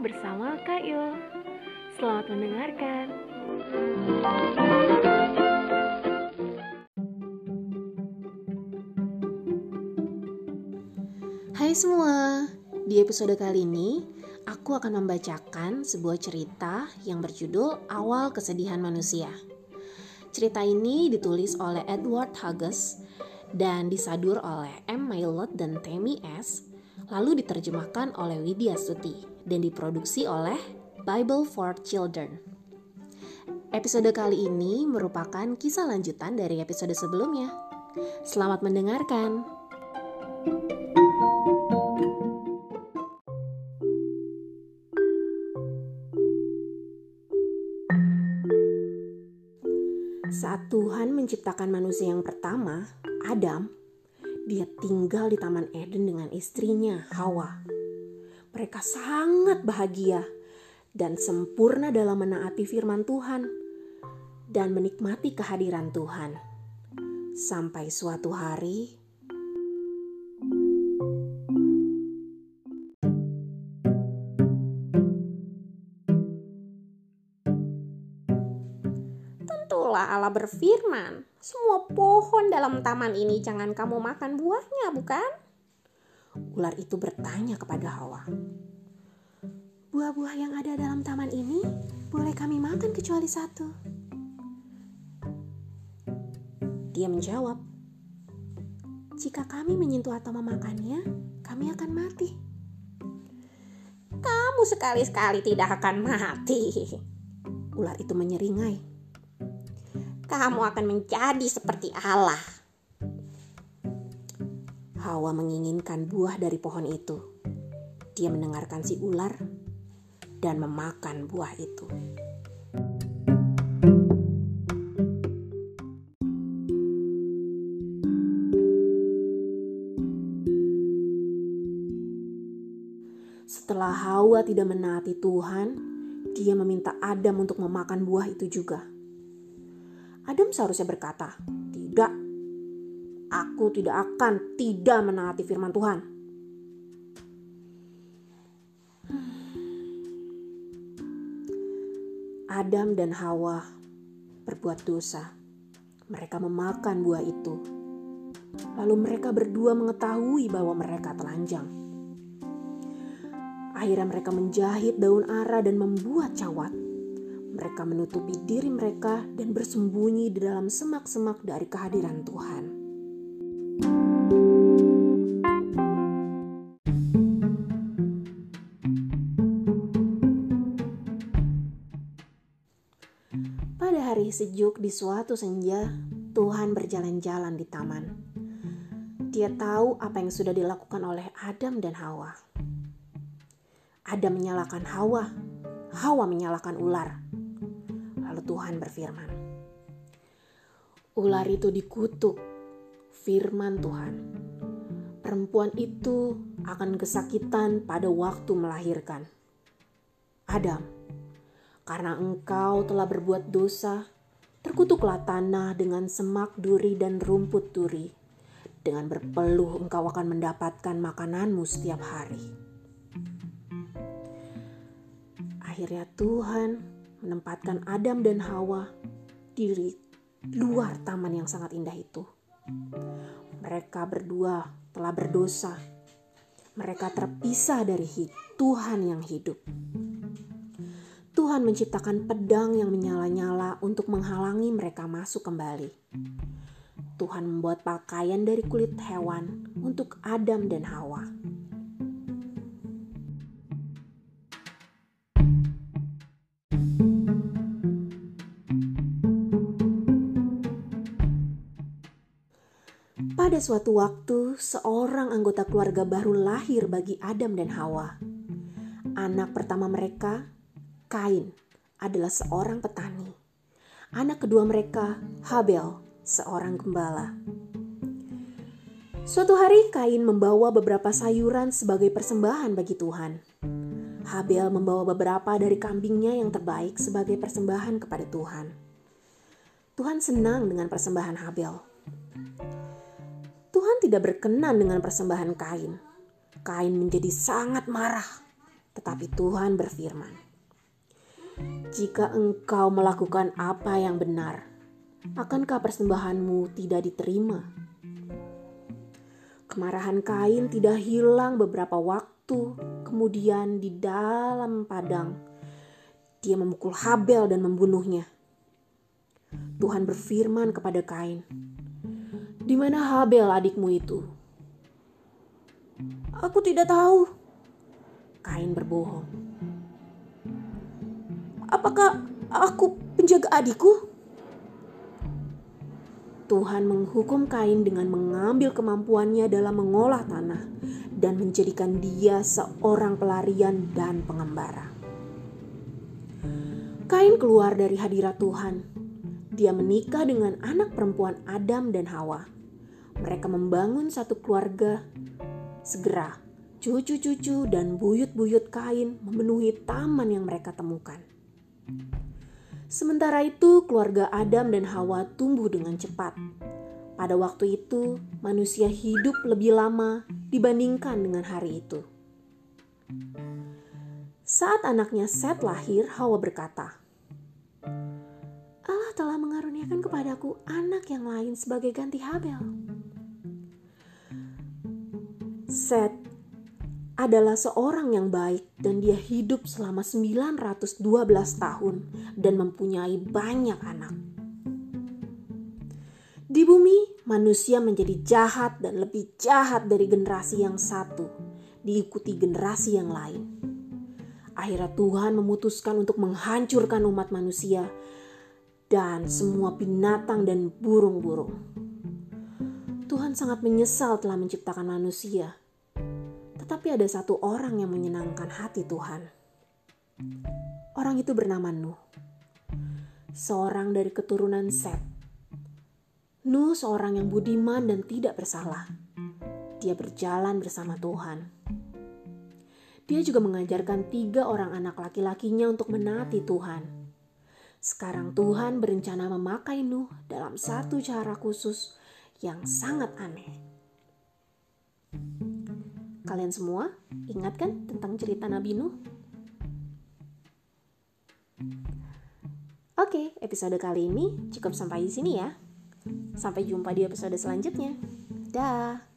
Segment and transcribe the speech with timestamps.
[0.00, 1.12] bersama Kak Yul.
[2.00, 3.06] Selamat mendengarkan.
[11.52, 12.48] Hai semua,
[12.88, 14.00] di episode kali ini
[14.48, 19.28] aku akan membacakan sebuah cerita yang berjudul Awal Kesedihan Manusia.
[20.32, 23.04] Cerita ini ditulis oleh Edward Hughes
[23.52, 25.12] dan disadur oleh M.
[25.12, 26.64] Mailot dan Tammy S.
[27.12, 30.56] Lalu diterjemahkan oleh Widya Stuti dan diproduksi oleh
[31.04, 32.40] Bible for Children.
[33.70, 37.54] Episode kali ini merupakan kisah lanjutan dari episode sebelumnya.
[38.26, 39.46] Selamat mendengarkan.
[50.30, 52.90] Saat Tuhan menciptakan manusia yang pertama,
[53.22, 53.70] Adam,
[54.50, 57.69] dia tinggal di Taman Eden dengan istrinya, Hawa.
[58.50, 60.26] Mereka sangat bahagia
[60.90, 63.46] dan sempurna dalam menaati firman Tuhan
[64.50, 66.34] dan menikmati kehadiran Tuhan.
[67.38, 68.98] Sampai suatu hari,
[79.46, 85.39] Tentulah Allah berfirman, semua pohon dalam taman ini jangan kamu makan buahnya, bukan?
[86.56, 88.26] Ular itu bertanya kepada Hawa.
[89.90, 91.62] Buah-buah yang ada dalam taman ini
[92.10, 93.66] boleh kami makan kecuali satu.
[96.90, 97.58] Dia menjawab,
[99.16, 101.00] jika kami menyentuh atau memakannya,
[101.46, 102.28] kami akan mati.
[104.10, 106.90] Kamu sekali-sekali tidak akan mati.
[107.78, 108.90] Ular itu menyeringai
[110.30, 112.38] kamu akan menjadi seperti Allah.
[115.00, 117.40] Hawa menginginkan buah dari pohon itu.
[118.12, 119.32] Dia mendengarkan si ular
[120.36, 121.88] dan memakan buah itu.
[133.48, 135.68] Setelah Hawa tidak menaati Tuhan,
[136.36, 138.84] dia meminta Adam untuk memakan buah itu juga.
[140.28, 141.40] Adam seharusnya berkata,
[141.72, 142.19] "Tidak,
[143.30, 145.98] aku tidak akan tidak menaati firman Tuhan."
[152.50, 153.62] Adam dan Hawa
[154.44, 155.30] berbuat dosa.
[156.10, 157.54] Mereka memakan buah itu.
[158.74, 161.70] Lalu mereka berdua mengetahui bahwa mereka telanjang.
[163.78, 166.90] Akhirnya mereka menjahit daun ara dan membuat cawat
[167.60, 172.79] mereka menutupi diri mereka dan bersembunyi di dalam semak-semak dari kehadiran Tuhan.
[184.10, 185.86] Hari sejuk di suatu senja,
[186.34, 188.04] Tuhan berjalan-jalan di taman.
[189.30, 192.34] Dia tahu apa yang sudah dilakukan oleh Adam dan Hawa.
[194.10, 195.30] Adam menyalahkan Hawa,
[195.94, 197.22] Hawa menyalahkan ular.
[198.42, 199.30] Tuhan berfirman.
[201.14, 202.34] Ular itu dikutuk,
[203.14, 204.14] firman Tuhan.
[205.22, 206.34] Perempuan itu
[206.66, 209.30] akan kesakitan pada waktu melahirkan.
[210.50, 210.82] Adam,
[211.90, 214.06] karena engkau telah berbuat dosa,
[214.62, 218.06] terkutuklah tanah dengan semak duri dan rumput duri.
[218.78, 222.38] Dengan berpeluh engkau akan mendapatkan makananmu setiap hari.
[225.66, 226.78] Akhirnya Tuhan
[227.26, 228.86] menempatkan Adam dan Hawa
[229.58, 229.74] di
[230.54, 232.22] luar taman yang sangat indah itu.
[233.66, 234.62] Mereka berdua
[234.94, 235.74] telah berdosa.
[236.78, 239.58] Mereka terpisah dari Tuhan yang hidup.
[241.50, 245.90] Tuhan menciptakan pedang yang menyala-nyala untuk menghalangi mereka masuk kembali.
[247.18, 251.26] Tuhan membuat pakaian dari kulit hewan untuk Adam dan Hawa.
[263.34, 268.22] Pada suatu waktu, seorang anggota keluarga baru lahir bagi Adam dan Hawa.
[269.18, 270.59] Anak pertama mereka,
[271.10, 271.50] Kain,
[271.98, 273.34] adalah seorang petani.
[274.14, 277.34] Anak kedua mereka, Habel, seorang gembala.
[279.26, 283.42] Suatu hari Kain membawa beberapa sayuran sebagai persembahan bagi Tuhan.
[284.22, 288.70] Habel membawa beberapa dari kambingnya yang terbaik sebagai persembahan kepada Tuhan.
[289.98, 291.74] Tuhan senang dengan persembahan Habel
[293.74, 295.98] Tuhan tidak berkenan dengan persembahan Kain.
[296.62, 298.46] Kain menjadi sangat marah.
[298.94, 300.49] Tetapi Tuhan berfirman,
[301.90, 304.66] "Jika engkau melakukan apa yang benar,
[305.34, 307.64] akankah persembahanmu tidak diterima?"
[309.70, 312.74] Kemarahan Kain tidak hilang beberapa waktu,
[313.06, 315.50] kemudian di dalam padang
[316.40, 318.24] dia memukul Habel dan membunuhnya.
[319.76, 321.44] Tuhan berfirman kepada Kain,
[322.64, 324.24] "Di mana Habel adikmu itu?"
[326.40, 327.28] "Aku tidak tahu."
[328.40, 329.49] Kain berbohong.
[331.70, 334.10] "Apakah aku penjaga adikku?"
[336.50, 340.66] Tuhan menghukum Kain dengan mengambil kemampuannya dalam mengolah tanah
[341.14, 344.90] dan menjadikan dia seorang pelarian dan pengembara.
[347.06, 348.82] Kain keluar dari hadirat Tuhan.
[349.54, 352.50] Dia menikah dengan anak perempuan Adam dan Hawa.
[353.18, 355.06] Mereka membangun satu keluarga.
[355.86, 356.34] Segera,
[356.82, 361.18] cucu-cucu dan buyut-buyut Kain memenuhi taman yang mereka temukan.
[362.90, 366.34] Sementara itu, keluarga Adam dan Hawa tumbuh dengan cepat.
[367.14, 372.02] Pada waktu itu, manusia hidup lebih lama dibandingkan dengan hari itu.
[374.42, 376.98] Saat anaknya Seth lahir, Hawa berkata,
[378.90, 382.58] Allah telah mengaruniakan kepadaku anak yang lain sebagai ganti Habel.
[385.70, 386.19] Seth
[387.20, 391.04] adalah seorang yang baik dan dia hidup selama 912
[391.60, 394.16] tahun dan mempunyai banyak anak.
[396.50, 401.28] Di bumi, manusia menjadi jahat dan lebih jahat dari generasi yang satu,
[401.84, 403.42] diikuti generasi yang lain.
[404.56, 407.86] Akhirnya Tuhan memutuskan untuk menghancurkan umat manusia
[408.90, 411.54] dan semua binatang dan burung-burung.
[413.06, 415.59] Tuhan sangat menyesal telah menciptakan manusia.
[416.70, 419.26] Tetapi ada satu orang yang menyenangkan hati Tuhan.
[420.94, 421.98] Orang itu bernama Nuh.
[423.34, 425.02] Seorang dari keturunan Seth.
[426.46, 428.86] Nuh seorang yang budiman dan tidak bersalah.
[429.82, 431.50] Dia berjalan bersama Tuhan.
[433.02, 437.02] Dia juga mengajarkan tiga orang anak laki-lakinya untuk menaati Tuhan
[437.82, 441.98] sekarang Tuhan berencana memakai Nuh dalam satu cara khusus
[442.38, 443.79] yang sangat aneh.
[446.30, 446.86] Kalian semua
[447.26, 448.94] ingat kan tentang cerita Nabi Nuh?
[452.94, 455.50] Oke, episode kali ini cukup sampai di sini ya.
[456.38, 457.98] Sampai jumpa di episode selanjutnya.
[458.54, 459.09] Dah.